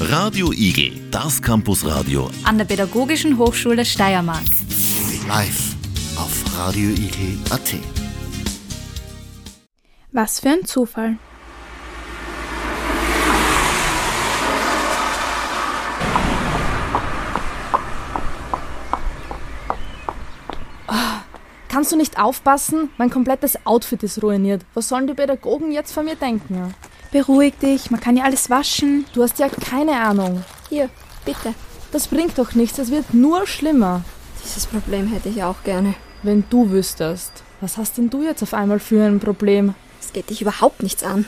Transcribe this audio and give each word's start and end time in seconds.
Radio 0.00 0.52
Igel, 0.52 0.92
das 1.10 1.40
Campusradio 1.40 2.30
an 2.44 2.58
der 2.58 2.66
Pädagogischen 2.66 3.38
Hochschule 3.38 3.84
Steiermark. 3.84 4.44
live 5.26 5.74
auf 6.16 6.44
radioigel.at. 6.58 7.74
Was 10.12 10.40
für 10.40 10.50
ein 10.50 10.64
Zufall. 10.66 11.16
Kannst 21.68 21.92
du 21.92 21.96
nicht 21.96 22.18
aufpassen? 22.18 22.88
Mein 22.96 23.10
komplettes 23.10 23.58
Outfit 23.66 24.02
ist 24.02 24.22
ruiniert. 24.22 24.64
Was 24.72 24.88
sollen 24.88 25.06
die 25.06 25.14
Pädagogen 25.14 25.72
jetzt 25.72 25.92
von 25.92 26.06
mir 26.06 26.16
denken? 26.16 26.74
Beruhig 27.12 27.54
dich, 27.62 27.90
man 27.90 28.00
kann 28.00 28.16
ja 28.16 28.24
alles 28.24 28.50
waschen. 28.50 29.04
Du 29.14 29.22
hast 29.22 29.38
ja 29.38 29.48
keine 29.48 30.00
Ahnung. 30.00 30.44
Hier, 30.68 30.90
bitte. 31.24 31.54
Das 31.92 32.08
bringt 32.08 32.36
doch 32.38 32.54
nichts, 32.54 32.78
es 32.78 32.90
wird 32.90 33.14
nur 33.14 33.46
schlimmer. 33.46 34.02
Dieses 34.44 34.66
Problem 34.66 35.06
hätte 35.08 35.28
ich 35.28 35.42
auch 35.42 35.62
gerne. 35.64 35.94
Wenn 36.22 36.44
du 36.50 36.70
wüsstest. 36.70 37.42
Was 37.60 37.78
hast 37.78 37.96
denn 37.96 38.10
du 38.10 38.22
jetzt 38.22 38.42
auf 38.42 38.54
einmal 38.54 38.80
für 38.80 39.04
ein 39.04 39.20
Problem? 39.20 39.74
Es 40.00 40.12
geht 40.12 40.30
dich 40.30 40.42
überhaupt 40.42 40.82
nichts 40.82 41.02
an. 41.02 41.24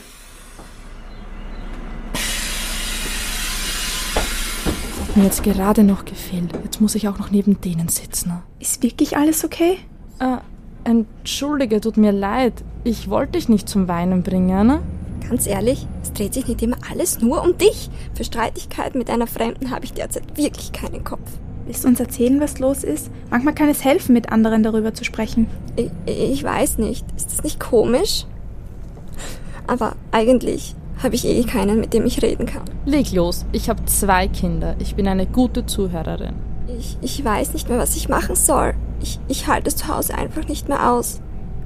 Hat 5.00 5.16
mir 5.16 5.24
jetzt 5.24 5.42
gerade 5.42 5.84
noch 5.84 6.04
gefehlt. 6.04 6.50
Jetzt 6.64 6.80
muss 6.80 6.94
ich 6.94 7.08
auch 7.08 7.18
noch 7.18 7.30
neben 7.30 7.60
denen 7.60 7.88
sitzen. 7.88 8.32
Ist 8.60 8.82
wirklich 8.82 9.16
alles 9.16 9.44
okay? 9.44 9.78
Äh, 10.18 10.36
entschuldige, 10.84 11.80
tut 11.80 11.96
mir 11.96 12.12
leid. 12.12 12.52
Ich 12.84 13.08
wollte 13.08 13.32
dich 13.32 13.48
nicht 13.48 13.68
zum 13.68 13.88
Weinen 13.88 14.22
bringen. 14.22 14.80
Ganz 15.28 15.46
ehrlich, 15.46 15.86
es 16.02 16.12
dreht 16.12 16.32
sich 16.32 16.46
nicht 16.48 16.62
immer 16.62 16.78
alles 16.90 17.20
nur 17.20 17.42
um 17.42 17.58
dich. 17.58 17.90
Für 18.14 18.24
Streitigkeiten 18.24 18.98
mit 18.98 19.10
einer 19.10 19.26
Fremden 19.26 19.70
habe 19.70 19.84
ich 19.84 19.92
derzeit 19.92 20.36
wirklich 20.36 20.72
keinen 20.72 21.04
Kopf. 21.04 21.30
Willst 21.66 21.84
du 21.84 21.88
uns 21.88 22.00
erzählen, 22.00 22.40
was 22.40 22.58
los 22.58 22.82
ist? 22.82 23.10
Manchmal 23.28 23.54
kann 23.54 23.68
es 23.68 23.84
helfen, 23.84 24.14
mit 24.14 24.32
anderen 24.32 24.62
darüber 24.62 24.94
zu 24.94 25.04
sprechen. 25.04 25.46
Ich, 25.76 25.90
ich 26.06 26.42
weiß 26.42 26.78
nicht. 26.78 27.04
Ist 27.14 27.30
das 27.30 27.42
nicht 27.42 27.60
komisch? 27.60 28.24
Aber 29.66 29.96
eigentlich 30.12 30.74
habe 31.02 31.14
ich 31.14 31.26
eh 31.26 31.44
keinen, 31.44 31.78
mit 31.78 31.92
dem 31.92 32.06
ich 32.06 32.22
reden 32.22 32.46
kann. 32.46 32.62
Leg 32.86 33.12
los, 33.12 33.44
ich 33.52 33.68
habe 33.68 33.84
zwei 33.84 34.28
Kinder. 34.28 34.76
Ich 34.78 34.94
bin 34.94 35.06
eine 35.06 35.26
gute 35.26 35.66
Zuhörerin. 35.66 36.36
Ich, 36.78 36.96
ich 37.02 37.22
weiß 37.22 37.52
nicht 37.52 37.68
mehr, 37.68 37.78
was 37.78 37.96
ich 37.96 38.08
machen 38.08 38.34
soll. 38.34 38.72
Ich, 39.02 39.20
ich 39.28 39.46
halte 39.46 39.68
es 39.68 39.76
zu 39.76 39.88
Hause 39.88 40.14
einfach 40.14 40.48
nicht 40.48 40.68
mehr 40.68 40.90
aus. 40.90 41.20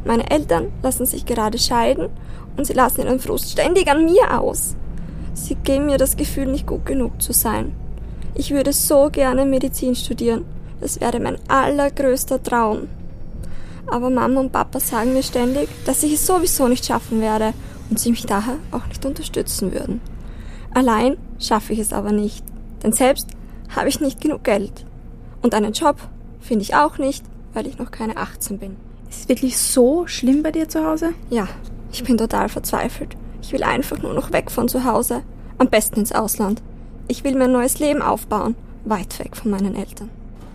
Meine 0.05 0.29
Eltern 0.31 0.73
lassen 0.83 1.07
sich 1.07 1.27
gerade 1.27 1.59
scheiden 1.59 2.09
und 2.57 2.67
sie 2.67 2.73
lassen 2.73 3.03
ihren 3.03 3.21
Frust 3.21 3.51
ständig 3.51 3.89
an 3.89 4.05
mir 4.05 4.41
aus. 4.41 4.77
Sie 5.35 5.55
geben 5.55 5.87
mir 5.87 5.99
das 5.99 6.17
Gefühl, 6.17 6.47
nicht 6.47 6.67
gut 6.67 6.87
genug 6.87 7.21
zu 7.23 7.33
sein. 7.33 7.75
Ich 8.35 8.51
würde 8.51 8.73
so 8.73 9.11
gerne 9.11 9.45
Medizin 9.45 9.95
studieren. 9.95 10.45
Das 10.81 11.01
wäre 11.01 11.21
mein 11.21 11.39
allergrößter 11.49 12.43
Traum. 12.43 12.89
Aber 13.87 14.11
Mama 14.11 14.41
und 14.41 14.53
Papa 14.53 14.81
sagen 14.81 15.13
mir 15.13 15.23
ständig, 15.23 15.69
dass 15.85 16.03
ich 16.03 16.15
es 16.15 16.27
sowieso 16.27 16.69
nicht 16.69 16.85
schaffen 16.85 17.21
werde 17.21 17.53
und 17.91 17.99
sie 17.99 18.11
mich 18.11 18.25
daher 18.25 18.57
auch 18.71 18.87
nicht 18.87 19.05
unterstützen 19.05 19.73
würden. 19.73 20.01
Allein 20.73 21.17
schaffe 21.39 21.73
ich 21.73 21.79
es 21.79 21.93
aber 21.93 22.13
nicht, 22.13 22.43
denn 22.83 22.93
selbst 22.93 23.29
habe 23.75 23.89
ich 23.89 24.01
nicht 24.01 24.21
genug 24.21 24.45
Geld. 24.45 24.87
Und 25.43 25.55
einen 25.55 25.73
Job 25.73 25.97
finde 26.41 26.63
ich 26.63 26.75
auch 26.75 26.99
nicht, 26.99 27.25
weil 27.53 27.67
ich 27.67 27.79
noch 27.79 27.91
keine 27.91 28.17
18 28.17 28.59
bin. 28.59 28.77
Ist 29.11 29.21
es 29.21 29.29
wirklich 29.29 29.59
so 29.59 30.07
schlimm 30.07 30.43
bei 30.43 30.53
dir 30.53 30.69
zu 30.69 30.87
Hause? 30.87 31.11
Ja, 31.29 31.49
ich 31.93 32.05
bin 32.05 32.17
total 32.19 32.49
verzweifelt. 32.49 33.17
Ich 33.43 33.53
will 33.53 33.63
einfach 33.63 33.99
nur 33.99 34.15
noch 34.15 34.33
weg 34.33 34.51
von 34.51 34.69
zu 34.69 34.85
Hause. 34.85 35.23
Am 35.59 35.69
besten 35.69 36.01
ins 36.01 36.13
Ausland. 36.13 36.63
Ich 37.09 37.25
will 37.25 37.35
mir 37.35 37.45
ein 37.45 37.53
neues 37.53 37.79
Leben 37.79 38.03
aufbauen, 38.03 38.55
weit 38.85 39.19
weg 39.19 39.37
von 39.37 39.51
meinen 39.51 39.75
Eltern. 39.75 40.09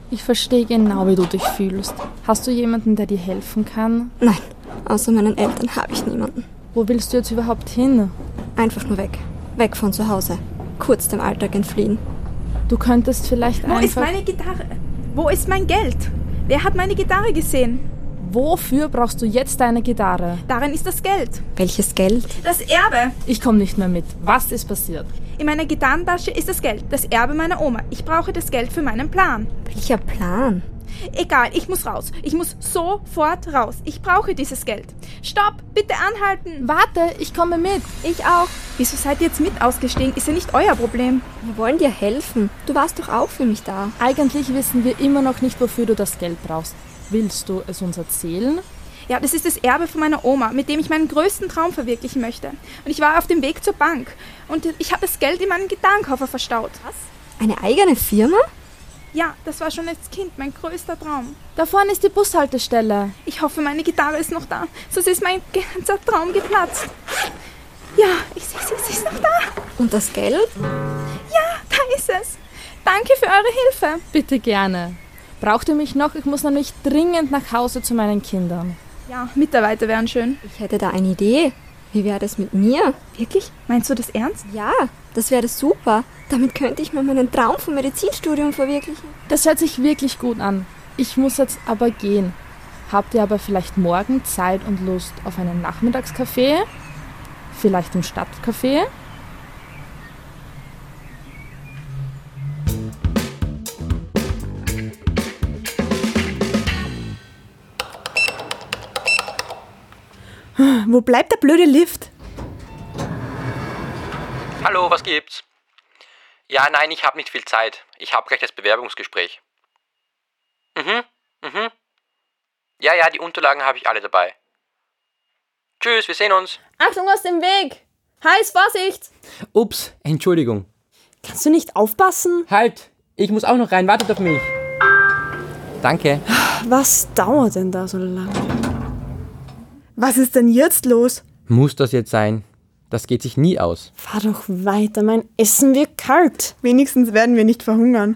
Ich 0.09 0.23
verstehe 0.23 0.65
genau, 0.65 1.05
wie 1.07 1.15
du 1.15 1.25
dich 1.25 1.43
fühlst. 1.43 1.93
Hast 2.25 2.47
du 2.47 2.51
jemanden, 2.51 2.95
der 2.95 3.05
dir 3.05 3.17
helfen 3.17 3.65
kann? 3.65 4.09
Nein, 4.19 4.37
außer 4.85 5.11
meinen 5.11 5.37
Eltern 5.37 5.75
habe 5.75 5.93
ich 5.93 6.05
niemanden. 6.05 6.45
Wo 6.73 6.87
willst 6.87 7.11
du 7.11 7.17
jetzt 7.17 7.31
überhaupt 7.31 7.69
hin? 7.69 8.09
Einfach 8.55 8.85
nur 8.87 8.97
weg. 8.97 9.17
Weg 9.57 9.75
von 9.75 9.91
zu 9.91 10.07
Hause. 10.07 10.37
Kurz 10.79 11.07
dem 11.07 11.19
Alltag 11.19 11.55
entfliehen. 11.55 11.97
Du 12.69 12.77
könntest 12.77 13.27
vielleicht 13.27 13.67
Wo 13.67 13.73
einfach... 13.73 13.83
ist 13.83 13.95
meine 13.95 14.23
Gitarre? 14.23 14.65
Wo 15.13 15.29
ist 15.29 15.49
mein 15.49 15.67
Geld? 15.67 15.97
Wer 16.47 16.63
hat 16.63 16.75
meine 16.75 16.95
Gitarre 16.95 17.33
gesehen? 17.33 17.79
Wofür 18.31 18.89
brauchst 18.89 19.21
du 19.21 19.25
jetzt 19.25 19.59
deine 19.61 19.81
Gitarre? 19.81 20.37
Darin 20.49 20.73
ist 20.73 20.85
das 20.85 21.01
Geld. 21.01 21.41
Welches 21.55 21.95
Geld? 21.95 22.25
Das 22.43 22.59
Erbe. 22.59 23.11
Ich 23.25 23.39
komme 23.39 23.59
nicht 23.59 23.77
mehr 23.77 23.87
mit. 23.87 24.03
Was 24.21 24.51
ist 24.51 24.67
passiert? 24.67 25.05
In 25.37 25.45
meiner 25.45 25.65
Gitarrentasche 25.65 26.31
ist 26.31 26.49
das 26.49 26.61
Geld, 26.61 26.83
das 26.89 27.05
Erbe 27.05 27.33
meiner 27.33 27.61
Oma. 27.61 27.79
Ich 27.89 28.03
brauche 28.03 28.33
das 28.33 28.51
Geld 28.51 28.73
für 28.73 28.81
meinen 28.81 29.09
Plan. 29.09 29.47
Welcher 29.65 29.97
Plan? 29.97 30.61
Egal, 31.13 31.51
ich 31.53 31.69
muss 31.69 31.85
raus. 31.85 32.11
Ich 32.21 32.33
muss 32.33 32.57
sofort 32.59 33.53
raus. 33.53 33.75
Ich 33.85 34.01
brauche 34.01 34.35
dieses 34.35 34.65
Geld. 34.65 34.87
Stopp, 35.21 35.55
bitte 35.73 35.93
anhalten. 35.93 36.67
Warte, 36.67 37.15
ich 37.19 37.33
komme 37.33 37.57
mit. 37.57 37.81
Ich 38.03 38.25
auch. 38.25 38.47
Wieso 38.77 38.97
seid 38.97 39.21
ihr 39.21 39.27
jetzt 39.27 39.39
mit 39.39 39.61
ausgestiegen? 39.61 40.13
Ist 40.15 40.27
ja 40.27 40.33
nicht 40.33 40.53
euer 40.53 40.75
Problem. 40.75 41.21
Wir 41.43 41.57
wollen 41.57 41.77
dir 41.77 41.89
helfen. 41.89 42.49
Du 42.65 42.75
warst 42.75 42.99
doch 42.99 43.09
auch 43.09 43.29
für 43.29 43.45
mich 43.45 43.63
da. 43.63 43.89
Eigentlich 43.99 44.53
wissen 44.53 44.83
wir 44.83 44.99
immer 44.99 45.21
noch 45.21 45.41
nicht, 45.41 45.61
wofür 45.61 45.85
du 45.85 45.95
das 45.95 46.17
Geld 46.19 46.37
brauchst. 46.45 46.73
Willst 47.09 47.47
du 47.49 47.63
es 47.67 47.81
uns 47.81 47.97
erzählen? 47.97 48.59
Ja, 49.07 49.19
das 49.21 49.33
ist 49.33 49.45
das 49.45 49.57
Erbe 49.57 49.87
von 49.87 50.01
meiner 50.01 50.25
Oma, 50.25 50.49
mit 50.49 50.67
dem 50.67 50.79
ich 50.79 50.89
meinen 50.89 51.07
größten 51.07 51.47
Traum 51.47 51.71
verwirklichen 51.71 52.21
möchte. 52.21 52.49
Und 52.83 52.91
ich 52.91 52.99
war 52.99 53.17
auf 53.17 53.27
dem 53.27 53.41
Weg 53.41 53.63
zur 53.63 53.73
Bank. 53.73 54.11
Und 54.49 54.67
ich 54.79 54.91
habe 54.91 55.01
das 55.05 55.17
Geld 55.19 55.41
in 55.41 55.47
meinen 55.47 55.69
Gitarrenkoffer 55.69 56.27
verstaut. 56.27 56.71
Was? 56.83 56.95
Eine 57.39 57.61
eigene 57.63 57.95
Firma? 57.95 58.37
Ja, 59.13 59.35
das 59.45 59.61
war 59.61 59.71
schon 59.71 59.87
als 59.87 59.97
Kind 60.11 60.37
mein 60.37 60.53
größter 60.53 60.99
Traum. 60.99 61.35
Da 61.55 61.65
vorne 61.65 61.93
ist 61.93 62.03
die 62.03 62.09
Bushaltestelle. 62.09 63.11
Ich 63.25 63.41
hoffe, 63.41 63.61
meine 63.61 63.83
Gitarre 63.83 64.17
ist 64.17 64.31
noch 64.31 64.45
da. 64.45 64.67
Sonst 64.89 65.07
ist 65.07 65.23
mein 65.23 65.41
ganzer 65.53 66.03
Traum 66.05 66.33
geplatzt. 66.33 66.87
Ja, 67.95 68.09
ich 68.35 68.43
sehe 68.43 68.59
sie, 68.59 68.83
sie 68.85 68.93
ist 68.93 69.05
noch 69.05 69.19
da. 69.19 69.29
Und 69.77 69.93
das 69.93 70.11
Geld? 70.11 70.49
Ja, 70.61 71.61
da 71.69 71.95
ist 71.95 72.09
es. 72.09 72.37
Danke 72.83 73.13
für 73.17 73.25
eure 73.25 73.53
Hilfe. 73.71 74.01
Bitte 74.11 74.39
gerne. 74.39 74.95
Braucht 75.39 75.69
ihr 75.69 75.75
mich 75.75 75.95
noch? 75.95 76.15
Ich 76.15 76.25
muss 76.25 76.43
nämlich 76.43 76.73
dringend 76.83 77.31
nach 77.31 77.51
Hause 77.51 77.81
zu 77.81 77.93
meinen 77.93 78.21
Kindern. 78.21 78.75
Ja, 79.09 79.29
Mitarbeiter 79.35 79.87
wären 79.87 80.07
schön. 80.07 80.37
Ich 80.43 80.59
hätte 80.59 80.77
da 80.77 80.89
eine 80.89 81.09
Idee. 81.09 81.53
Wie 81.93 82.03
wäre 82.03 82.19
das 82.19 82.37
mit 82.37 82.53
mir? 82.53 82.93
Wirklich? 83.15 83.51
Meinst 83.67 83.89
du 83.89 83.95
das 83.95 84.09
ernst? 84.09 84.45
Ja, 84.51 84.71
das 85.13 85.31
wäre 85.31 85.47
super. 85.47 86.03
Damit 86.29 86.55
könnte 86.55 86.81
ich 86.81 86.91
mir 86.91 87.03
meinen 87.03 87.31
Traum 87.31 87.57
vom 87.57 87.75
Medizinstudium 87.75 88.51
verwirklichen. 88.51 89.07
Das 89.29 89.45
hört 89.45 89.59
sich 89.59 89.81
wirklich 89.81 90.19
gut 90.19 90.39
an. 90.39 90.65
Ich 90.97 91.15
muss 91.15 91.37
jetzt 91.37 91.59
aber 91.65 91.91
gehen. 91.91 92.33
Habt 92.91 93.13
ihr 93.13 93.23
aber 93.23 93.39
vielleicht 93.39 93.77
morgen 93.77 94.25
Zeit 94.25 94.61
und 94.67 94.85
Lust 94.85 95.13
auf 95.23 95.37
einen 95.39 95.61
Nachmittagskaffee? 95.61 96.57
Vielleicht 97.57 97.95
im 97.95 98.01
Stadtcafé? 98.01 98.83
Wo 110.97 111.01
bleibt 111.01 111.31
der 111.31 111.37
blöde 111.37 111.65
Lift? 111.65 112.09
Hallo, 114.63 114.89
was 114.89 115.03
gibt's? 115.03 115.43
Ja, 116.49 116.67
nein, 116.71 116.89
ich 116.89 117.03
habe 117.03 117.17
nicht 117.17 117.29
viel 117.29 117.45
Zeit. 117.45 117.85
Ich 117.99 118.15
habe 118.15 118.27
gleich 118.27 118.39
das 118.39 118.51
Bewerbungsgespräch. 118.51 119.39
Mhm, 120.75 121.03
mhm. 121.43 121.69
Ja, 122.81 122.95
ja, 122.95 123.11
die 123.11 123.19
Unterlagen 123.19 123.61
habe 123.61 123.77
ich 123.77 123.87
alle 123.87 124.01
dabei. 124.01 124.33
Tschüss, 125.79 126.07
wir 126.07 126.15
sehen 126.15 126.31
uns. 126.31 126.59
Achtung 126.79 127.07
aus 127.07 127.21
dem 127.21 127.43
Weg! 127.43 127.85
Heiß, 128.23 128.49
Vorsicht! 128.49 129.11
Ups, 129.53 129.93
Entschuldigung. 130.03 130.65
Kannst 131.21 131.45
du 131.45 131.51
nicht 131.51 131.75
aufpassen? 131.75 132.47
Halt, 132.49 132.89
ich 133.15 133.29
muss 133.29 133.43
auch 133.43 133.57
noch 133.57 133.71
rein, 133.71 133.87
wartet 133.87 134.09
auf 134.09 134.17
mich. 134.17 134.41
Danke. 135.83 136.21
Was 136.67 137.07
dauert 137.13 137.53
denn 137.53 137.71
da 137.71 137.87
so 137.87 137.99
lange? 137.99 138.46
Was 139.99 140.19
ist 140.19 140.35
denn 140.35 140.47
jetzt 140.47 140.85
los? 140.85 141.23
Muss 141.47 141.75
das 141.75 141.91
jetzt 141.91 142.11
sein? 142.11 142.43
Das 142.91 143.07
geht 143.07 143.23
sich 143.23 143.35
nie 143.35 143.57
aus. 143.59 143.91
Fahr 143.95 144.21
doch 144.21 144.43
weiter, 144.47 145.01
mein 145.01 145.23
Essen 145.37 145.73
wird 145.73 145.97
kalt. 145.97 146.55
Wenigstens 146.61 147.13
werden 147.13 147.35
wir 147.35 147.43
nicht 147.43 147.63
verhungern. 147.63 148.15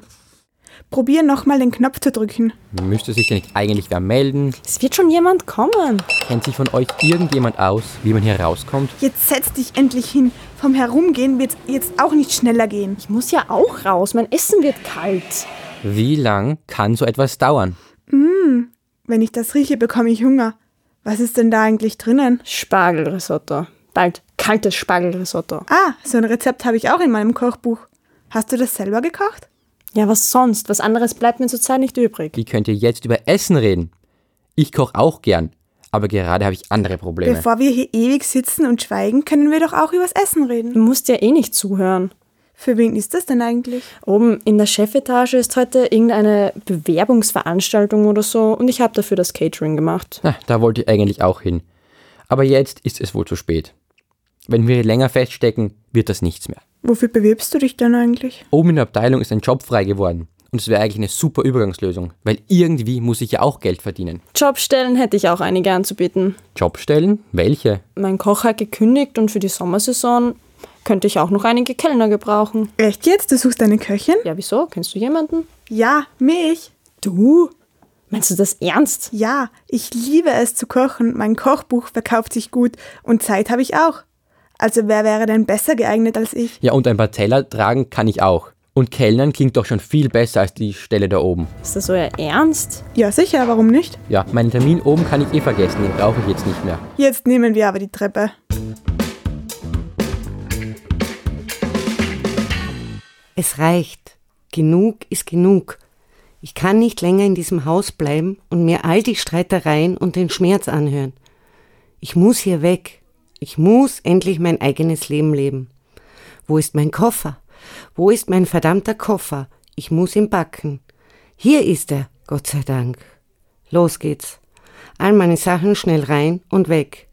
Probier 0.92 1.24
nochmal 1.24 1.58
den 1.58 1.72
Knopf 1.72 2.00
zu 2.00 2.12
drücken. 2.12 2.54
Müsste 2.84 3.14
sich 3.14 3.28
denn 3.28 3.38
nicht 3.38 3.56
eigentlich 3.56 3.90
wer 3.90 4.00
melden? 4.00 4.54
Es 4.64 4.80
wird 4.84 4.94
schon 4.94 5.10
jemand 5.10 5.48
kommen. 5.48 6.04
Kennt 6.28 6.44
sich 6.44 6.56
von 6.56 6.70
euch 6.72 6.86
irgendjemand 7.02 7.58
aus, 7.58 7.82
wie 8.04 8.14
man 8.14 8.22
hier 8.22 8.40
rauskommt? 8.40 8.92
Jetzt 9.00 9.28
setz 9.28 9.52
dich 9.52 9.76
endlich 9.76 10.06
hin. 10.06 10.32
Vom 10.58 10.76
Herumgehen 10.76 11.40
wird 11.40 11.58
jetzt 11.66 11.94
auch 12.00 12.14
nicht 12.14 12.32
schneller 12.32 12.68
gehen. 12.68 12.96
Ich 13.00 13.10
muss 13.10 13.32
ja 13.32 13.46
auch 13.48 13.86
raus, 13.86 14.14
mein 14.14 14.32
Essen 14.32 14.62
wird 14.62 14.76
kalt. 14.84 15.48
Wie 15.82 16.16
lang 16.16 16.60
kann 16.68 16.96
so 16.96 17.06
etwas 17.06 17.40
dauern? 17.40 17.76
Wenn 18.08 19.22
ich 19.24 19.32
das 19.32 19.56
rieche, 19.56 19.78
bekomme 19.78 20.12
ich 20.12 20.24
Hunger. 20.24 20.54
Was 21.04 21.20
ist 21.20 21.38
denn 21.38 21.52
da 21.52 21.64
eigentlich 21.64 21.98
drinnen? 21.98 22.42
Spargelrisotto. 22.44 23.68
Bald 23.94 24.22
kaltes 24.38 24.76
Spargelrisotto. 24.76 25.58
Ah, 25.70 25.94
so 26.04 26.18
ein 26.18 26.26
Rezept 26.26 26.66
habe 26.66 26.78
ich 26.78 26.90
auch 26.90 27.00
in 27.00 27.12
meinem 27.12 27.34
Kochbuch. 27.34 27.80
Hast 28.30 28.52
du 28.52 28.58
das 28.58 28.76
selber 28.76 29.02
gekocht? 29.02 29.50
Ja, 29.94 30.08
was 30.08 30.32
sonst? 30.32 30.70
Was 30.70 30.80
anderes 30.80 31.14
bleibt 31.14 31.40
mir 31.40 31.48
zurzeit 31.48 31.80
nicht 31.80 31.98
übrig. 31.98 32.36
Wie 32.36 32.46
könnt 32.46 32.68
ihr 32.68 32.74
jetzt 32.74 33.06
über 33.06 33.28
Essen 33.28 33.58
reden? 33.58 33.92
Ich 34.56 34.72
koche 34.72 34.96
auch 34.96 35.22
gern, 35.22 35.52
aber 35.92 36.08
gerade 36.08 36.46
habe 36.46 36.54
ich 36.54 36.72
andere 36.72 36.98
Probleme. 36.98 37.36
Bevor 37.36 37.60
wir 37.60 37.70
hier 37.70 37.90
ewig 37.94 38.24
sitzen 38.24 38.66
und 38.66 38.82
schweigen, 38.82 39.26
können 39.26 39.52
wir 39.52 39.60
doch 39.60 39.74
auch 39.74 39.94
übers 39.94 40.12
Essen 40.12 40.46
reden. 40.46 40.74
Du 40.74 40.80
musst 40.80 41.08
ja 41.08 41.22
eh 41.22 41.32
nicht 41.32 41.54
zuhören. 41.54 42.12
Für 42.62 42.78
wen 42.78 42.96
ist 42.96 43.16
das 43.16 43.26
denn 43.26 43.42
eigentlich? 43.42 43.84
Oben 44.06 44.40
in 44.46 44.60
der 44.60 44.68
Chefetage 44.68 45.34
ist 45.34 45.58
heute 45.58 45.88
irgendeine 45.90 46.54
Bewerbungsveranstaltung 46.66 48.06
oder 48.06 48.22
so 48.22 48.56
und 48.56 48.68
ich 48.68 48.82
habe 48.82 48.94
dafür 48.94 49.18
das 49.18 49.34
Catering 49.34 49.76
gemacht. 49.76 50.20
Na, 50.22 50.36
da 50.46 50.62
wollte 50.62 50.82
ich 50.82 50.88
eigentlich 50.88 51.24
auch 51.24 51.42
hin. 51.42 51.64
Aber 52.28 52.44
jetzt 52.44 52.82
ist 52.82 53.02
es 53.02 53.16
wohl 53.16 53.26
zu 53.26 53.36
spät. 53.36 53.74
Wenn 54.48 54.68
wir 54.68 54.76
hier 54.76 54.84
länger 54.84 55.10
feststecken, 55.10 55.74
wird 55.92 56.10
das 56.10 56.22
nichts 56.22 56.50
mehr. 56.50 56.62
Wofür 56.84 57.08
bewirbst 57.08 57.52
du 57.52 57.58
dich 57.58 57.78
denn 57.78 57.96
eigentlich? 57.96 58.46
Oben 58.52 58.70
in 58.70 58.76
der 58.76 58.84
Abteilung 58.84 59.22
ist 59.22 59.32
ein 59.32 59.40
Job 59.40 59.64
frei 59.64 59.84
geworden. 59.84 60.28
Und 60.52 60.62
es 60.62 60.68
wäre 60.68 60.82
eigentlich 60.82 60.98
eine 60.98 61.08
super 61.08 61.42
Übergangslösung, 61.42 62.14
weil 62.24 62.38
irgendwie 62.48 63.02
muss 63.02 63.22
ich 63.22 63.32
ja 63.32 63.42
auch 63.42 63.60
Geld 63.60 63.82
verdienen. 63.82 64.22
Jobstellen 64.36 64.98
hätte 64.98 65.18
ich 65.18 65.30
auch 65.30 65.42
einige 65.42 65.72
anzubieten. 65.72 66.36
Jobstellen? 66.56 67.24
Welche? 67.32 67.80
Mein 67.96 68.20
Koch 68.20 68.44
hat 68.44 68.60
gekündigt 68.60 69.18
und 69.18 69.32
für 69.32 69.40
die 69.40 69.48
Sommersaison 69.48 70.36
könnte 70.84 71.08
ich 71.08 71.20
auch 71.20 71.30
noch 71.30 71.44
einige 71.44 71.76
Kellner 71.76 72.10
gebrauchen. 72.10 72.70
Echt 72.78 73.06
jetzt? 73.06 73.32
Du 73.32 73.38
suchst 73.38 73.62
eine 73.62 73.78
Köchin? 73.78 74.16
Ja, 74.24 74.38
wieso? 74.38 74.66
Kennst 74.68 74.96
du 74.96 75.00
jemanden? 75.00 75.48
Ja, 75.70 76.06
mich. 76.20 76.72
Du? 77.02 77.50
Meinst 78.10 78.30
du 78.30 78.36
das 78.36 78.56
ernst? 78.56 79.10
Ja, 79.14 79.50
ich 79.68 79.94
liebe 79.94 80.30
es 80.32 80.54
zu 80.54 80.68
kochen. 80.68 81.16
Mein 81.16 81.36
Kochbuch 81.36 81.88
verkauft 81.88 82.34
sich 82.34 82.52
gut 82.52 82.74
und 83.04 83.24
Zeit 83.24 83.50
habe 83.50 83.62
ich 83.62 83.76
auch. 83.76 84.04
Also 84.58 84.88
wer 84.88 85.04
wäre 85.04 85.26
denn 85.26 85.46
besser 85.46 85.76
geeignet 85.76 86.18
als 86.18 86.34
ich? 86.34 86.60
Ja, 86.62 86.74
und 86.74 86.88
ein 86.88 86.98
paar 86.98 87.12
Teller 87.12 87.50
tragen 87.50 87.90
kann 87.90 88.08
ich 88.08 88.22
auch. 88.22 88.52
Und 88.74 88.92
Kellnern 88.92 89.34
klingt 89.34 89.58
doch 89.58 89.66
schon 89.66 89.80
viel 89.80 90.08
besser 90.08 90.42
als 90.42 90.54
die 90.54 90.74
Stelle 90.74 91.10
da 91.10 91.18
oben. 91.18 91.48
Ist 91.62 91.76
das 91.76 91.90
euer 91.90 92.10
Ernst? 92.18 92.84
Ja, 92.96 93.12
sicher, 93.12 93.48
warum 93.48 93.68
nicht? 93.68 93.98
Ja, 94.08 94.26
meinen 94.32 94.52
Termin 94.52 94.82
oben 94.82 95.06
kann 95.10 95.22
ich 95.22 95.34
eh 95.34 95.42
vergessen, 95.42 95.82
den 95.82 95.92
brauche 95.94 96.20
ich 96.22 96.28
jetzt 96.28 96.46
nicht 96.46 96.64
mehr. 96.64 96.80
Jetzt 96.98 97.28
nehmen 97.28 97.56
wir 97.56 97.68
aber 97.68 97.80
die 97.80 97.92
Treppe. 97.92 98.32
Es 103.36 103.60
reicht. 103.60 104.18
Genug 104.52 104.98
ist 105.10 105.26
genug. 105.26 105.78
Ich 106.42 106.54
kann 106.54 106.80
nicht 106.80 107.02
länger 107.02 107.26
in 107.26 107.36
diesem 107.36 107.66
Haus 107.66 107.92
bleiben 107.92 108.40
und 108.50 108.66
mir 108.66 108.84
all 108.84 109.04
die 109.04 109.16
Streitereien 109.16 109.96
und 109.96 110.16
den 110.16 110.30
Schmerz 110.30 110.68
anhören. 110.68 111.14
Ich 112.00 112.16
muss 112.16 112.40
hier 112.40 112.62
weg. 112.62 113.02
Ich 113.40 113.58
muss 113.58 114.00
endlich 114.00 114.40
mein 114.40 114.60
eigenes 114.60 115.08
Leben 115.08 115.34
leben. 115.34 115.70
Wo 116.48 116.58
ist 116.58 116.76
mein 116.76 116.92
Koffer? 116.92 117.38
Wo 117.96 118.10
ist 118.10 118.30
mein 118.30 118.46
verdammter 118.46 118.96
Koffer? 118.96 119.48
Ich 119.76 119.92
muss 119.92 120.16
ihn 120.16 120.30
backen. 120.30 120.82
Hier 121.36 121.64
ist 121.64 121.92
er, 121.92 122.10
Gott 122.28 122.48
sei 122.48 122.62
Dank. 122.66 122.98
Los 123.70 124.00
geht's. 124.00 124.40
All 124.98 125.14
meine 125.14 125.38
Sachen 125.38 125.76
schnell 125.76 126.04
rein 126.04 126.42
und 126.50 126.70
weg, 126.70 127.08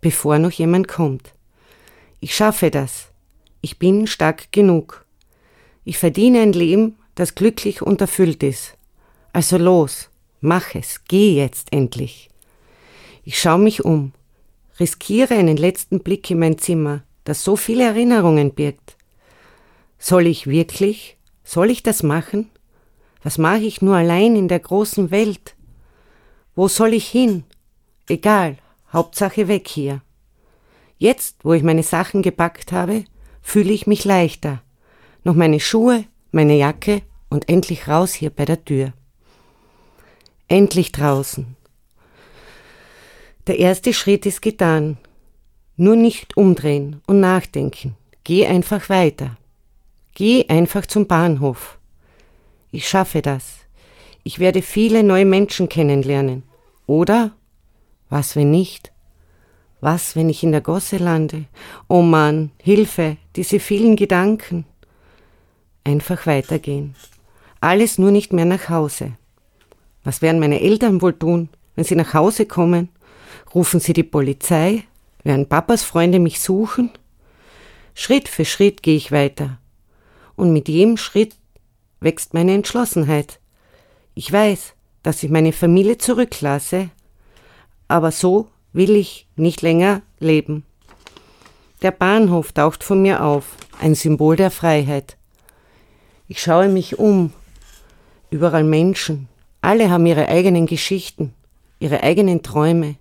bevor 0.00 0.38
noch 0.38 0.52
jemand 0.52 0.86
kommt. 0.86 1.34
Ich 2.20 2.34
schaffe 2.34 2.70
das. 2.70 3.08
Ich 3.60 3.78
bin 3.78 4.06
stark 4.06 4.52
genug. 4.52 5.05
Ich 5.88 5.98
verdiene 5.98 6.40
ein 6.40 6.52
Leben, 6.52 6.96
das 7.14 7.36
glücklich 7.36 7.80
und 7.80 8.00
erfüllt 8.00 8.42
ist. 8.42 8.76
Also 9.32 9.56
los, 9.56 10.10
mach 10.40 10.74
es, 10.74 11.04
geh 11.04 11.36
jetzt 11.36 11.72
endlich. 11.72 12.28
Ich 13.22 13.38
schaue 13.38 13.60
mich 13.60 13.84
um, 13.84 14.10
riskiere 14.80 15.34
einen 15.34 15.56
letzten 15.56 16.00
Blick 16.00 16.28
in 16.28 16.40
mein 16.40 16.58
Zimmer, 16.58 17.04
das 17.22 17.44
so 17.44 17.54
viele 17.54 17.84
Erinnerungen 17.84 18.52
birgt. 18.52 18.96
Soll 19.96 20.26
ich 20.26 20.48
wirklich? 20.48 21.18
Soll 21.44 21.70
ich 21.70 21.84
das 21.84 22.02
machen? 22.02 22.50
Was 23.22 23.38
mache 23.38 23.62
ich 23.62 23.80
nur 23.80 23.94
allein 23.94 24.34
in 24.34 24.48
der 24.48 24.58
großen 24.58 25.12
Welt? 25.12 25.54
Wo 26.56 26.66
soll 26.66 26.94
ich 26.94 27.06
hin? 27.06 27.44
Egal, 28.08 28.56
Hauptsache 28.92 29.46
weg 29.46 29.68
hier. 29.68 30.02
Jetzt, 30.98 31.44
wo 31.44 31.52
ich 31.52 31.62
meine 31.62 31.84
Sachen 31.84 32.22
gepackt 32.22 32.72
habe, 32.72 33.04
fühle 33.40 33.72
ich 33.72 33.86
mich 33.86 34.04
leichter. 34.04 34.64
Noch 35.26 35.34
meine 35.34 35.58
Schuhe, 35.58 36.04
meine 36.30 36.56
Jacke 36.56 37.02
und 37.30 37.48
endlich 37.48 37.88
raus 37.88 38.14
hier 38.14 38.30
bei 38.30 38.44
der 38.44 38.64
Tür. 38.64 38.92
Endlich 40.46 40.92
draußen. 40.92 41.56
Der 43.48 43.58
erste 43.58 43.92
Schritt 43.92 44.24
ist 44.24 44.40
getan. 44.40 44.98
Nur 45.76 45.96
nicht 45.96 46.36
umdrehen 46.36 47.02
und 47.08 47.18
nachdenken. 47.18 47.96
Geh 48.22 48.46
einfach 48.46 48.88
weiter. 48.88 49.36
Geh 50.14 50.46
einfach 50.46 50.86
zum 50.86 51.08
Bahnhof. 51.08 51.80
Ich 52.70 52.88
schaffe 52.88 53.20
das. 53.20 53.66
Ich 54.22 54.38
werde 54.38 54.62
viele 54.62 55.02
neue 55.02 55.24
Menschen 55.24 55.68
kennenlernen. 55.68 56.44
Oder? 56.86 57.32
Was, 58.10 58.36
wenn 58.36 58.52
nicht? 58.52 58.92
Was, 59.80 60.14
wenn 60.14 60.28
ich 60.28 60.44
in 60.44 60.52
der 60.52 60.60
Gosse 60.60 60.98
lande? 60.98 61.46
Oh 61.88 62.02
Mann, 62.02 62.52
Hilfe, 62.62 63.16
diese 63.34 63.58
vielen 63.58 63.96
Gedanken. 63.96 64.66
Einfach 65.86 66.26
weitergehen. 66.26 66.96
Alles 67.60 67.96
nur 67.96 68.10
nicht 68.10 68.32
mehr 68.32 68.44
nach 68.44 68.68
Hause. 68.68 69.12
Was 70.02 70.20
werden 70.20 70.40
meine 70.40 70.60
Eltern 70.60 71.00
wohl 71.00 71.16
tun, 71.16 71.48
wenn 71.76 71.84
sie 71.84 71.94
nach 71.94 72.12
Hause 72.12 72.44
kommen? 72.44 72.88
Rufen 73.54 73.78
sie 73.78 73.92
die 73.92 74.02
Polizei? 74.02 74.82
Werden 75.22 75.48
Papas 75.48 75.84
Freunde 75.84 76.18
mich 76.18 76.40
suchen? 76.40 76.90
Schritt 77.94 78.28
für 78.28 78.44
Schritt 78.44 78.82
gehe 78.82 78.96
ich 78.96 79.12
weiter. 79.12 79.58
Und 80.34 80.52
mit 80.52 80.68
jedem 80.68 80.96
Schritt 80.96 81.36
wächst 82.00 82.34
meine 82.34 82.54
Entschlossenheit. 82.54 83.38
Ich 84.16 84.32
weiß, 84.32 84.74
dass 85.04 85.22
ich 85.22 85.30
meine 85.30 85.52
Familie 85.52 85.98
zurücklasse, 85.98 86.90
aber 87.86 88.10
so 88.10 88.48
will 88.72 88.96
ich 88.96 89.28
nicht 89.36 89.62
länger 89.62 90.02
leben. 90.18 90.64
Der 91.82 91.92
Bahnhof 91.92 92.50
taucht 92.50 92.82
von 92.82 93.02
mir 93.02 93.22
auf, 93.22 93.54
ein 93.80 93.94
Symbol 93.94 94.34
der 94.34 94.50
Freiheit. 94.50 95.16
Ich 96.28 96.40
schaue 96.40 96.68
mich 96.68 96.98
um. 96.98 97.32
Überall 98.30 98.64
Menschen. 98.64 99.28
Alle 99.60 99.90
haben 99.90 100.06
ihre 100.06 100.28
eigenen 100.28 100.66
Geschichten, 100.66 101.32
ihre 101.78 102.02
eigenen 102.02 102.42
Träume. 102.42 102.96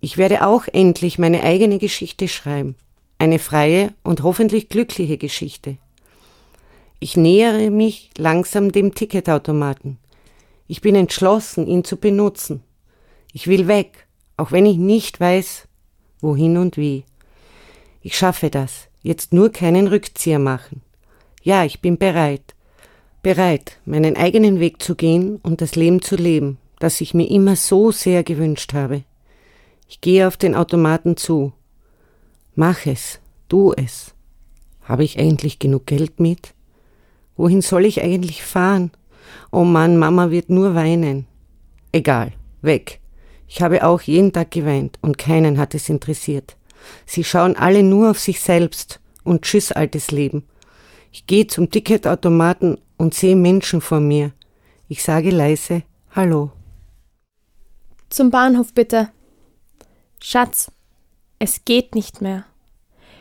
Ich 0.00 0.16
werde 0.16 0.46
auch 0.46 0.64
endlich 0.72 1.18
meine 1.18 1.42
eigene 1.42 1.78
Geschichte 1.78 2.28
schreiben. 2.28 2.76
Eine 3.18 3.38
freie 3.38 3.92
und 4.02 4.22
hoffentlich 4.22 4.68
glückliche 4.68 5.18
Geschichte. 5.18 5.76
Ich 7.00 7.16
nähere 7.16 7.70
mich 7.70 8.10
langsam 8.16 8.72
dem 8.72 8.94
Ticketautomaten. 8.94 9.98
Ich 10.66 10.80
bin 10.80 10.94
entschlossen, 10.94 11.66
ihn 11.66 11.84
zu 11.84 11.96
benutzen. 11.96 12.62
Ich 13.32 13.46
will 13.46 13.68
weg, 13.68 14.06
auch 14.36 14.52
wenn 14.52 14.66
ich 14.66 14.76
nicht 14.76 15.20
weiß, 15.20 15.68
wohin 16.20 16.56
und 16.56 16.76
wie. 16.76 17.04
Ich 18.02 18.16
schaffe 18.16 18.50
das. 18.50 18.88
Jetzt 19.02 19.32
nur 19.32 19.50
keinen 19.50 19.88
Rückzieher 19.88 20.38
machen. 20.38 20.82
Ja, 21.48 21.64
ich 21.64 21.80
bin 21.80 21.96
bereit. 21.96 22.54
Bereit, 23.22 23.78
meinen 23.86 24.18
eigenen 24.18 24.60
Weg 24.60 24.82
zu 24.82 24.94
gehen 24.94 25.36
und 25.36 25.62
das 25.62 25.76
Leben 25.76 26.02
zu 26.02 26.14
leben, 26.14 26.58
das 26.78 27.00
ich 27.00 27.14
mir 27.14 27.30
immer 27.30 27.56
so 27.56 27.90
sehr 27.90 28.22
gewünscht 28.22 28.74
habe. 28.74 29.02
Ich 29.88 30.02
gehe 30.02 30.28
auf 30.28 30.36
den 30.36 30.54
Automaten 30.54 31.16
zu. 31.16 31.54
Mach 32.54 32.84
es, 32.84 33.18
tu 33.48 33.72
es. 33.72 34.14
Habe 34.82 35.04
ich 35.04 35.18
eigentlich 35.18 35.58
genug 35.58 35.86
Geld 35.86 36.20
mit? 36.20 36.52
Wohin 37.34 37.62
soll 37.62 37.86
ich 37.86 38.02
eigentlich 38.02 38.42
fahren? 38.42 38.90
Oh 39.50 39.64
Mann, 39.64 39.96
Mama 39.96 40.30
wird 40.30 40.50
nur 40.50 40.74
weinen. 40.74 41.26
Egal, 41.92 42.32
weg. 42.60 43.00
Ich 43.46 43.62
habe 43.62 43.86
auch 43.86 44.02
jeden 44.02 44.34
Tag 44.34 44.50
geweint 44.50 44.98
und 45.00 45.16
keinen 45.16 45.56
hat 45.56 45.74
es 45.74 45.88
interessiert. 45.88 46.58
Sie 47.06 47.24
schauen 47.24 47.56
alle 47.56 47.82
nur 47.82 48.10
auf 48.10 48.18
sich 48.18 48.38
selbst 48.42 49.00
und 49.24 49.40
tschüss, 49.40 49.72
altes 49.72 50.10
Leben. 50.10 50.44
Ich 51.10 51.26
gehe 51.26 51.46
zum 51.46 51.70
Ticketautomaten 51.70 52.78
und 52.96 53.14
sehe 53.14 53.36
Menschen 53.36 53.80
vor 53.80 54.00
mir. 54.00 54.32
Ich 54.88 55.02
sage 55.02 55.30
leise 55.30 55.82
Hallo. 56.14 56.50
Zum 58.08 58.30
Bahnhof 58.30 58.72
bitte. 58.72 59.10
Schatz, 60.20 60.70
es 61.38 61.64
geht 61.64 61.94
nicht 61.94 62.20
mehr. 62.20 62.44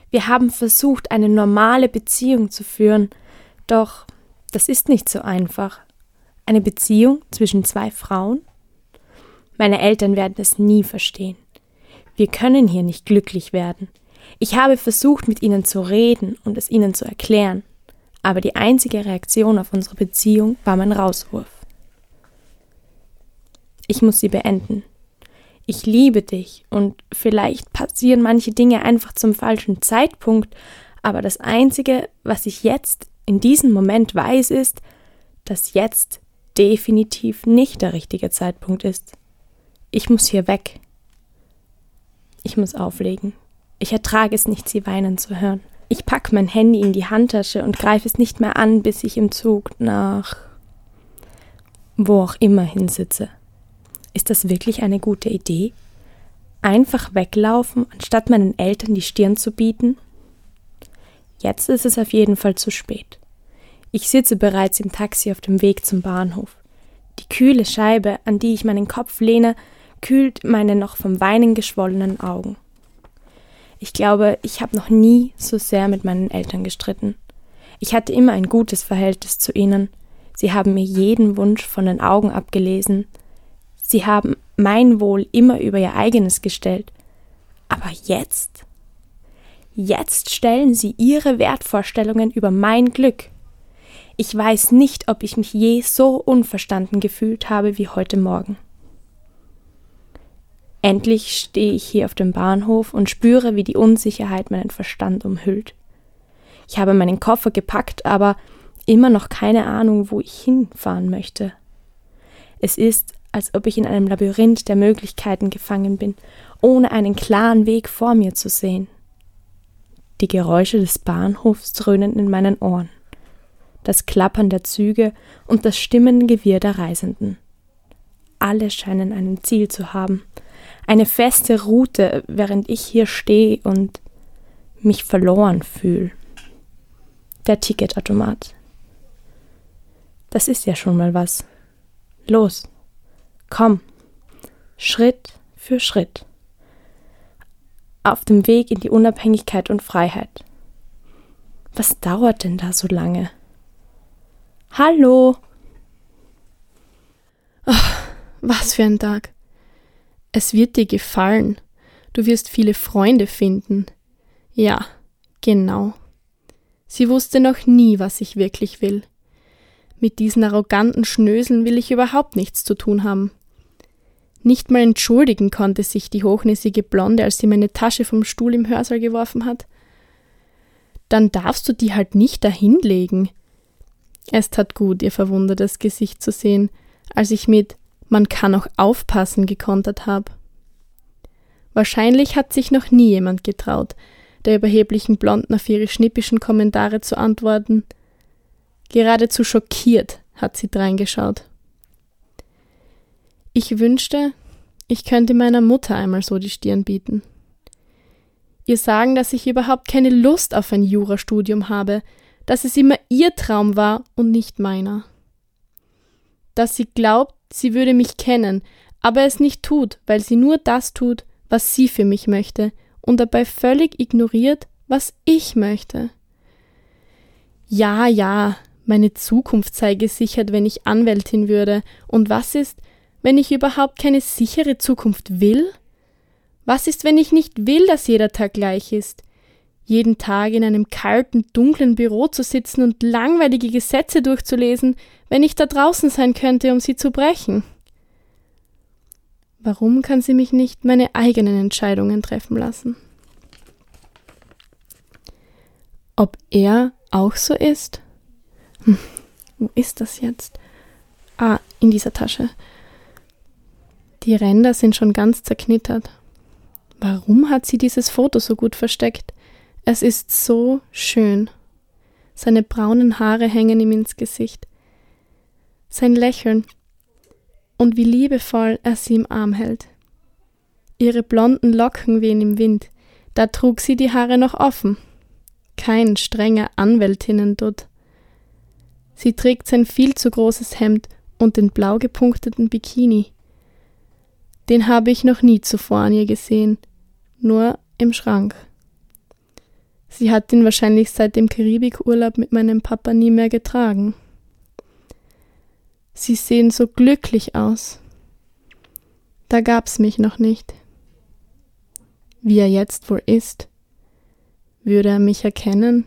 Wir 0.09 0.27
haben 0.27 0.49
versucht, 0.49 1.11
eine 1.11 1.29
normale 1.29 1.89
Beziehung 1.89 2.49
zu 2.49 2.63
führen, 2.63 3.09
doch 3.67 4.05
das 4.51 4.69
ist 4.69 4.89
nicht 4.89 5.09
so 5.09 5.21
einfach. 5.21 5.79
Eine 6.45 6.61
Beziehung 6.61 7.21
zwischen 7.31 7.65
zwei 7.65 7.91
Frauen? 7.91 8.41
Meine 9.57 9.81
Eltern 9.81 10.15
werden 10.15 10.35
es 10.37 10.57
nie 10.57 10.83
verstehen. 10.83 11.35
Wir 12.15 12.27
können 12.27 12.67
hier 12.67 12.83
nicht 12.83 13.05
glücklich 13.05 13.53
werden. 13.53 13.89
Ich 14.39 14.55
habe 14.55 14.77
versucht, 14.77 15.27
mit 15.27 15.41
ihnen 15.41 15.65
zu 15.65 15.81
reden 15.81 16.37
und 16.45 16.57
es 16.57 16.71
ihnen 16.71 16.93
zu 16.93 17.05
erklären, 17.05 17.63
aber 18.27 18.41
die 18.41 18.57
einzige 18.57 19.05
Reaktion 19.05 19.57
auf 19.57 19.71
unsere 19.71 19.95
Beziehung 19.95 20.57
war 20.65 20.75
mein 20.75 20.91
Rauswurf. 20.91 21.47
Ich 23.87 24.01
muss 24.01 24.19
sie 24.19 24.27
beenden. 24.27 24.83
Ich 25.65 25.85
liebe 25.85 26.21
dich 26.21 26.65
und 26.69 27.01
vielleicht 27.13 27.71
passieren 27.71 28.21
manche 28.21 28.51
Dinge 28.51 28.81
einfach 28.81 29.13
zum 29.13 29.33
falschen 29.33 29.81
Zeitpunkt, 29.81 30.53
aber 31.03 31.21
das 31.21 31.37
Einzige, 31.37 32.09
was 32.25 32.45
ich 32.45 32.63
jetzt 32.63 33.07
in 33.25 33.39
diesem 33.39 33.71
Moment 33.71 34.13
weiß, 34.13 34.51
ist, 34.51 34.81
dass 35.45 35.71
jetzt 35.71 36.19
definitiv 36.57 37.45
nicht 37.45 37.81
der 37.81 37.93
richtige 37.93 38.29
Zeitpunkt 38.29 38.83
ist. 38.83 39.13
Ich 39.89 40.09
muss 40.09 40.27
hier 40.27 40.47
weg. 40.47 40.81
Ich 42.43 42.57
muss 42.57 42.75
auflegen. 42.75 43.31
Ich 43.79 43.93
ertrage 43.93 44.35
es 44.35 44.49
nicht, 44.49 44.67
sie 44.67 44.85
weinen 44.85 45.17
zu 45.17 45.39
hören. 45.39 45.61
Ich 45.89 46.05
packe 46.05 46.35
mein 46.35 46.47
Handy 46.47 46.81
in 46.81 46.93
die 46.93 47.05
Handtasche 47.05 47.63
und 47.63 47.79
greife 47.79 48.07
es 48.07 48.17
nicht 48.17 48.39
mehr 48.39 48.57
an, 48.57 48.83
bis 48.83 49.03
ich 49.03 49.17
im 49.17 49.31
Zug 49.31 49.71
nach 49.79 50.35
wo 51.97 52.21
auch 52.21 52.35
immer 52.39 52.61
hinsitze. 52.61 53.29
Ist 54.13 54.29
das 54.29 54.49
wirklich 54.49 54.83
eine 54.83 54.99
gute 54.99 55.29
Idee? 55.29 55.73
Einfach 56.61 57.13
weglaufen, 57.13 57.87
anstatt 57.91 58.29
meinen 58.29 58.57
Eltern 58.57 58.93
die 58.93 59.01
Stirn 59.01 59.35
zu 59.35 59.51
bieten? 59.51 59.97
Jetzt 61.39 61.69
ist 61.69 61.85
es 61.85 61.97
auf 61.97 62.13
jeden 62.13 62.35
Fall 62.35 62.55
zu 62.55 62.71
spät. 62.71 63.19
Ich 63.91 64.09
sitze 64.09 64.35
bereits 64.35 64.79
im 64.79 64.91
Taxi 64.91 65.31
auf 65.31 65.41
dem 65.41 65.61
Weg 65.61 65.85
zum 65.85 66.01
Bahnhof. 66.01 66.55
Die 67.19 67.29
kühle 67.29 67.65
Scheibe, 67.65 68.19
an 68.25 68.39
die 68.39 68.53
ich 68.53 68.63
meinen 68.63 68.87
Kopf 68.87 69.19
lehne, 69.21 69.55
kühlt 70.01 70.43
meine 70.43 70.75
noch 70.75 70.97
vom 70.97 71.19
Weinen 71.19 71.55
geschwollenen 71.55 72.19
Augen. 72.19 72.57
Ich 73.79 73.93
glaube, 73.93 74.39
ich 74.41 74.61
habe 74.61 74.75
noch 74.75 74.89
nie 74.89 75.33
so 75.37 75.57
sehr 75.57 75.87
mit 75.87 76.03
meinen 76.03 76.31
Eltern 76.31 76.63
gestritten. 76.63 77.15
Ich 77.79 77.93
hatte 77.93 78.11
immer 78.11 78.31
ein 78.33 78.49
gutes 78.49 78.83
Verhältnis 78.83 79.37
zu 79.37 79.51
ihnen. 79.51 79.89
Sie 80.35 80.51
haben 80.51 80.73
mir 80.73 80.83
jeden 80.83 81.37
Wunsch 81.37 81.65
von 81.65 81.85
den 81.85 82.01
Augen 82.01 82.31
abgelesen. 82.31 83.07
Sie 83.81 84.05
haben 84.05 84.35
mein 84.55 84.99
Wohl 84.99 85.27
immer 85.31 85.59
über 85.59 85.77
ihr 85.77 85.95
eigenes 85.95 86.41
gestellt. 86.41 86.91
Aber 87.69 87.89
jetzt? 88.05 88.65
Jetzt 89.75 90.31
stellen 90.31 90.73
sie 90.73 90.95
ihre 90.97 91.37
Wertvorstellungen 91.37 92.31
über 92.31 92.49
mein 92.49 92.91
Glück. 92.91 93.25
Ich 94.15 94.35
weiß 94.35 94.71
nicht, 94.71 95.07
ob 95.07 95.21
ich 95.21 95.37
mich 95.37 95.53
je 95.53 95.81
so 95.81 96.15
unverstanden 96.15 96.99
gefühlt 96.99 97.51
habe 97.51 97.77
wie 97.77 97.87
heute 97.87 98.17
Morgen. 98.17 98.57
Endlich 100.87 101.37
stehe 101.37 101.73
ich 101.73 101.83
hier 101.83 102.05
auf 102.05 102.15
dem 102.15 102.31
Bahnhof 102.31 102.93
und 102.93 103.09
spüre, 103.09 103.57
wie 103.57 103.65
die 103.65 103.75
Unsicherheit 103.75 104.51
meinen 104.51 104.69
Verstand 104.69 105.25
umhüllt. 105.25 105.73
Ich 106.69 106.79
habe 106.79 106.93
meinen 106.93 107.19
Koffer 107.19 107.51
gepackt, 107.51 108.05
aber 108.05 108.37
immer 108.85 109.09
noch 109.09 109.27
keine 109.27 109.65
Ahnung, 109.65 110.11
wo 110.11 110.21
ich 110.21 110.31
hinfahren 110.31 111.09
möchte. 111.09 111.51
Es 112.59 112.77
ist, 112.77 113.11
als 113.33 113.53
ob 113.53 113.67
ich 113.67 113.77
in 113.77 113.85
einem 113.85 114.07
Labyrinth 114.07 114.69
der 114.69 114.77
Möglichkeiten 114.77 115.49
gefangen 115.49 115.97
bin, 115.97 116.15
ohne 116.61 116.89
einen 116.89 117.17
klaren 117.17 117.65
Weg 117.65 117.89
vor 117.89 118.15
mir 118.15 118.33
zu 118.33 118.47
sehen. 118.47 118.87
Die 120.21 120.29
Geräusche 120.29 120.79
des 120.79 120.99
Bahnhofs 120.99 121.73
dröhnen 121.73 122.13
in 122.13 122.29
meinen 122.29 122.59
Ohren, 122.59 122.87
das 123.83 124.05
Klappern 124.05 124.49
der 124.49 124.63
Züge 124.63 125.11
und 125.47 125.65
das 125.65 125.77
Stimmengewirr 125.77 126.61
der 126.61 126.79
Reisenden. 126.79 127.37
Alle 128.39 128.71
scheinen 128.71 129.11
ein 129.11 129.43
Ziel 129.43 129.67
zu 129.67 129.93
haben, 129.93 130.23
eine 130.87 131.05
feste 131.05 131.63
Route, 131.63 132.23
während 132.27 132.69
ich 132.69 132.81
hier 132.81 133.05
stehe 133.05 133.59
und 133.63 133.99
mich 134.79 135.03
verloren 135.03 135.61
fühle. 135.61 136.11
Der 137.45 137.59
Ticketautomat. 137.59 138.55
Das 140.29 140.47
ist 140.47 140.65
ja 140.65 140.75
schon 140.75 140.97
mal 140.97 141.13
was. 141.13 141.43
Los, 142.27 142.67
komm, 143.49 143.81
Schritt 144.77 145.33
für 145.55 145.79
Schritt. 145.79 146.25
Auf 148.03 148.23
dem 148.25 148.47
Weg 148.47 148.71
in 148.71 148.79
die 148.79 148.89
Unabhängigkeit 148.89 149.69
und 149.69 149.81
Freiheit. 149.81 150.45
Was 151.73 151.99
dauert 151.99 152.43
denn 152.43 152.57
da 152.57 152.73
so 152.73 152.87
lange? 152.87 153.29
Hallo! 154.71 155.35
Oh, 157.65 157.73
was 158.41 158.73
für 158.73 158.83
ein 158.83 158.99
Tag. 158.99 159.33
Es 160.31 160.53
wird 160.53 160.75
dir 160.75 160.85
gefallen. 160.85 161.59
Du 162.13 162.25
wirst 162.25 162.49
viele 162.49 162.73
Freunde 162.73 163.27
finden. 163.27 163.85
Ja, 164.53 164.85
genau. 165.41 165.93
Sie 166.87 167.09
wusste 167.09 167.39
noch 167.39 167.65
nie, 167.67 167.99
was 167.99 168.21
ich 168.21 168.35
wirklich 168.35 168.81
will. 168.81 169.03
Mit 169.99 170.19
diesen 170.19 170.43
arroganten 170.43 171.05
Schnöseln 171.05 171.65
will 171.65 171.77
ich 171.77 171.91
überhaupt 171.91 172.35
nichts 172.35 172.63
zu 172.63 172.75
tun 172.75 173.03
haben. 173.03 173.31
Nicht 174.43 174.71
mal 174.71 174.81
entschuldigen 174.81 175.51
konnte 175.51 175.83
sich 175.83 176.09
die 176.09 176.23
hochnäsige 176.23 176.83
Blonde, 176.83 177.23
als 177.23 177.37
sie 177.37 177.47
meine 177.47 177.73
Tasche 177.73 178.05
vom 178.05 178.23
Stuhl 178.23 178.53
im 178.53 178.67
Hörsaal 178.67 178.99
geworfen 178.99 179.45
hat. 179.45 179.67
Dann 181.09 181.31
darfst 181.31 181.67
du 181.67 181.73
die 181.73 181.93
halt 181.93 182.15
nicht 182.15 182.43
dahinlegen. 182.43 183.29
Es 184.31 184.49
tat 184.49 184.75
gut, 184.75 185.01
ihr 185.01 185.11
verwundertes 185.11 185.79
Gesicht 185.79 186.21
zu 186.21 186.31
sehen, 186.31 186.69
als 187.13 187.31
ich 187.31 187.47
mit 187.47 187.77
man 188.09 188.29
kann 188.29 188.55
auch 188.55 188.67
aufpassen 188.77 189.45
gekontert 189.45 190.05
habe. 190.05 190.31
Wahrscheinlich 191.73 192.35
hat 192.35 192.53
sich 192.53 192.71
noch 192.71 192.91
nie 192.91 193.09
jemand 193.09 193.43
getraut, 193.43 193.95
der 194.45 194.55
überheblichen 194.55 195.17
Blonden 195.17 195.53
auf 195.53 195.67
ihre 195.69 195.87
schnippischen 195.87 196.39
Kommentare 196.39 197.01
zu 197.01 197.17
antworten. 197.17 197.83
Geradezu 198.89 199.43
schockiert 199.43 200.19
hat 200.35 200.57
sie 200.57 200.69
dreingeschaut. 200.69 201.43
Ich 203.53 203.79
wünschte, 203.79 204.33
ich 204.87 205.03
könnte 205.03 205.33
meiner 205.33 205.61
Mutter 205.61 205.95
einmal 205.95 206.21
so 206.21 206.39
die 206.39 206.49
Stirn 206.49 206.83
bieten. 206.83 207.21
Ihr 208.65 208.77
sagen, 208.77 209.15
dass 209.15 209.33
ich 209.33 209.47
überhaupt 209.47 209.87
keine 209.87 210.09
Lust 210.09 210.53
auf 210.53 210.71
ein 210.73 210.83
Jurastudium 210.83 211.69
habe, 211.69 212.01
dass 212.45 212.65
es 212.65 212.77
immer 212.77 212.95
ihr 213.09 213.35
Traum 213.35 213.75
war 213.75 214.03
und 214.15 214.31
nicht 214.31 214.59
meiner. 214.59 215.05
Dass 216.55 216.75
sie 216.75 216.85
glaubt, 216.85 217.35
Sie 217.51 217.73
würde 217.73 217.93
mich 217.93 218.17
kennen, 218.17 218.61
aber 219.01 219.23
es 219.23 219.39
nicht 219.39 219.63
tut, 219.63 219.99
weil 220.05 220.19
sie 220.19 220.35
nur 220.35 220.57
das 220.57 220.93
tut, 220.93 221.25
was 221.49 221.73
sie 221.75 221.87
für 221.87 222.05
mich 222.05 222.27
möchte 222.27 222.71
und 223.01 223.19
dabei 223.19 223.45
völlig 223.45 223.99
ignoriert, 223.99 224.67
was 224.87 225.13
ich 225.25 225.55
möchte. 225.55 226.09
Ja, 227.67 228.07
ja, 228.07 228.57
meine 228.85 229.13
Zukunft 229.13 229.75
sei 229.75 229.95
gesichert, 229.95 230.51
wenn 230.51 230.65
ich 230.65 230.87
Anwältin 230.87 231.47
würde. 231.47 231.83
Und 232.07 232.29
was 232.29 232.55
ist, 232.55 232.79
wenn 233.21 233.37
ich 233.37 233.51
überhaupt 233.51 233.99
keine 233.99 234.21
sichere 234.21 234.77
Zukunft 234.77 235.41
will? 235.41 235.69
Was 236.65 236.87
ist, 236.87 237.03
wenn 237.03 237.17
ich 237.17 237.31
nicht 237.31 237.67
will, 237.67 237.85
dass 237.87 238.07
jeder 238.07 238.29
Tag 238.29 238.53
gleich 238.53 238.93
ist? 238.93 239.23
Jeden 239.87 240.17
Tag 240.17 240.51
in 240.51 240.65
einem 240.65 240.89
kalten, 240.89 241.45
dunklen 241.53 241.95
Büro 241.95 242.27
zu 242.27 242.43
sitzen 242.43 242.83
und 242.83 243.01
langweilige 243.01 243.69
Gesetze 243.69 244.21
durchzulesen, 244.21 244.97
wenn 245.29 245.43
ich 245.43 245.55
da 245.55 245.65
draußen 245.65 246.09
sein 246.09 246.33
könnte, 246.33 246.73
um 246.73 246.81
sie 246.81 246.97
zu 246.97 247.09
brechen? 247.09 247.63
Warum 249.59 250.01
kann 250.01 250.21
sie 250.21 250.33
mich 250.33 250.51
nicht 250.51 250.83
meine 250.83 251.15
eigenen 251.15 251.57
Entscheidungen 251.57 252.21
treffen 252.21 252.57
lassen? 252.57 252.97
Ob 256.17 256.37
er 256.49 256.91
auch 257.11 257.37
so 257.37 257.53
ist? 257.53 258.01
Hm, 258.83 258.97
wo 259.57 259.69
ist 259.73 260.01
das 260.01 260.19
jetzt? 260.19 260.59
Ah, 261.37 261.59
in 261.79 261.91
dieser 261.91 262.11
Tasche. 262.11 262.49
Die 264.23 264.35
Ränder 264.35 264.73
sind 264.73 264.97
schon 264.97 265.13
ganz 265.13 265.43
zerknittert. 265.43 266.09
Warum 266.99 267.49
hat 267.49 267.65
sie 267.65 267.77
dieses 267.77 268.09
Foto 268.09 268.39
so 268.39 268.57
gut 268.57 268.75
versteckt? 268.75 269.31
Es 269.89 270.01
ist 270.01 270.31
so 270.31 270.81
schön. 270.91 271.49
Seine 272.35 272.61
braunen 272.61 273.19
Haare 273.19 273.47
hängen 273.47 273.79
ihm 273.79 273.93
ins 273.93 274.17
Gesicht 274.17 274.67
sein 275.87 276.13
Lächeln 276.13 276.65
und 277.77 277.95
wie 277.95 278.03
liebevoll 278.03 278.79
er 278.83 278.97
sie 278.97 279.15
im 279.15 279.31
Arm 279.31 279.53
hält. 279.53 279.87
Ihre 280.97 281.23
blonden 281.23 281.71
Locken 281.71 282.19
wehen 282.19 282.41
im 282.41 282.57
Wind, 282.57 282.89
da 283.33 283.47
trug 283.47 283.79
sie 283.79 283.95
die 283.95 284.11
Haare 284.11 284.37
noch 284.37 284.55
offen. 284.55 284.97
Kein 285.77 286.17
strenger 286.17 286.69
Anwältinnendutt. 286.75 287.87
Sie 289.15 289.31
trägt 289.37 289.67
sein 289.67 289.85
viel 289.85 290.15
zu 290.15 290.29
großes 290.29 290.81
Hemd 290.81 291.07
und 291.39 291.55
den 291.55 291.69
blau 291.69 291.97
gepunkteten 291.97 292.67
Bikini. 292.67 293.27
Den 294.67 294.87
habe 294.87 295.11
ich 295.11 295.23
noch 295.23 295.41
nie 295.41 295.61
zuvor 295.61 295.99
an 295.99 296.11
ihr 296.11 296.25
gesehen, 296.25 296.77
nur 297.39 297.79
im 297.97 298.11
Schrank. 298.11 298.53
Sie 300.09 300.31
hat 300.31 300.51
ihn 300.53 300.63
wahrscheinlich 300.63 301.11
seit 301.11 301.35
dem 301.35 301.49
Karibikurlaub 301.49 302.37
mit 302.37 302.51
meinem 302.51 302.81
Papa 302.81 303.13
nie 303.13 303.31
mehr 303.31 303.49
getragen. 303.49 304.13
Sie 306.13 306.35
sehen 306.35 306.71
so 306.71 306.87
glücklich 306.87 307.55
aus. 307.55 307.99
Da 309.49 309.61
gab's 309.61 309.99
mich 309.99 310.17
noch 310.17 310.39
nicht. 310.39 310.73
Wie 312.41 312.59
er 312.59 312.69
jetzt 312.69 313.09
wohl 313.09 313.21
ist, 313.25 313.67
würde 314.83 315.09
er 315.09 315.19
mich 315.19 315.43
erkennen? 315.43 316.05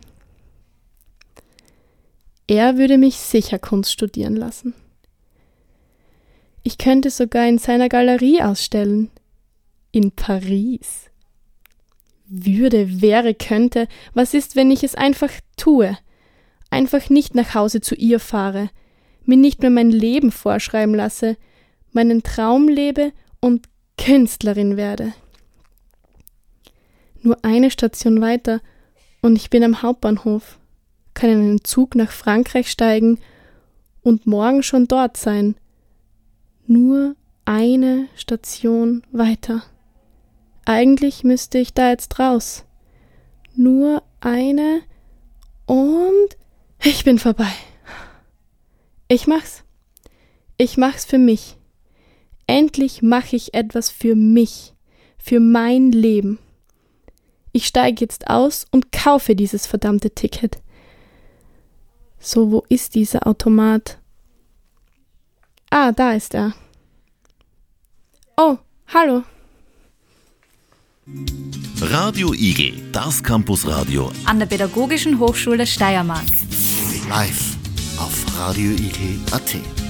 Er 2.47 2.77
würde 2.77 2.97
mich 2.97 3.17
sicher 3.17 3.59
Kunst 3.59 3.91
studieren 3.91 4.35
lassen. 4.35 4.73
Ich 6.63 6.77
könnte 6.77 7.09
sogar 7.09 7.47
in 7.47 7.57
seiner 7.57 7.89
Galerie 7.89 8.41
ausstellen. 8.41 9.09
In 9.91 10.11
Paris. 10.11 11.10
Würde, 12.33 13.01
wäre, 13.01 13.33
könnte. 13.33 13.87
Was 14.13 14.33
ist, 14.33 14.55
wenn 14.55 14.71
ich 14.71 14.83
es 14.83 14.95
einfach 14.95 15.31
tue? 15.57 15.97
einfach 16.71 17.09
nicht 17.09 17.35
nach 17.35 17.53
Hause 17.53 17.81
zu 17.81 17.93
ihr 17.93 18.19
fahre, 18.19 18.69
mir 19.25 19.37
nicht 19.37 19.61
mehr 19.61 19.69
mein 19.69 19.91
Leben 19.91 20.31
vorschreiben 20.31 20.95
lasse, 20.95 21.37
meinen 21.91 22.23
Traum 22.23 22.67
lebe 22.67 23.11
und 23.39 23.67
Künstlerin 23.97 24.77
werde. 24.77 25.13
Nur 27.21 27.37
eine 27.43 27.69
Station 27.69 28.19
weiter 28.21 28.61
und 29.21 29.35
ich 29.35 29.51
bin 29.51 29.63
am 29.63 29.83
Hauptbahnhof, 29.83 30.57
kann 31.13 31.29
in 31.29 31.39
einen 31.39 31.63
Zug 31.63 31.93
nach 31.93 32.11
Frankreich 32.11 32.71
steigen 32.71 33.19
und 34.01 34.25
morgen 34.25 34.63
schon 34.63 34.87
dort 34.87 35.17
sein. 35.17 35.55
Nur 36.65 37.15
eine 37.45 38.07
Station 38.15 39.03
weiter. 39.11 39.63
Eigentlich 40.65 41.23
müsste 41.23 41.57
ich 41.57 41.73
da 41.73 41.89
jetzt 41.89 42.19
raus. 42.19 42.65
Nur 43.55 44.03
eine 44.19 44.81
und 45.65 46.37
ich 46.83 47.03
bin 47.03 47.19
vorbei. 47.19 47.51
Ich 49.07 49.27
mach's. 49.27 49.63
Ich 50.57 50.77
mach's 50.77 51.05
für 51.05 51.17
mich. 51.17 51.57
Endlich 52.47 53.01
mache 53.01 53.35
ich 53.35 53.53
etwas 53.53 53.89
für 53.89 54.15
mich, 54.15 54.73
für 55.17 55.39
mein 55.39 55.91
Leben. 55.91 56.39
Ich 57.51 57.65
steige 57.65 58.01
jetzt 58.01 58.29
aus 58.29 58.65
und 58.71 58.91
kaufe 58.91 59.35
dieses 59.35 59.67
verdammte 59.67 60.11
Ticket. 60.11 60.59
So, 62.19 62.51
wo 62.51 62.63
ist 62.69 62.95
dieser 62.95 63.27
Automat? 63.27 63.99
Ah, 65.69 65.91
da 65.91 66.13
ist 66.13 66.33
er. 66.33 66.53
Oh, 68.37 68.57
hallo. 68.87 69.23
Radio 71.81 72.33
Igel, 72.33 72.73
das 72.91 73.23
Campusradio 73.23 74.11
An 74.25 74.39
der 74.39 74.45
Pädagogischen 74.45 75.19
Hochschule 75.19 75.65
Steiermark. 75.65 76.25
live 77.09 77.57
auf 77.97 78.25
radioigel.at. 78.39 79.80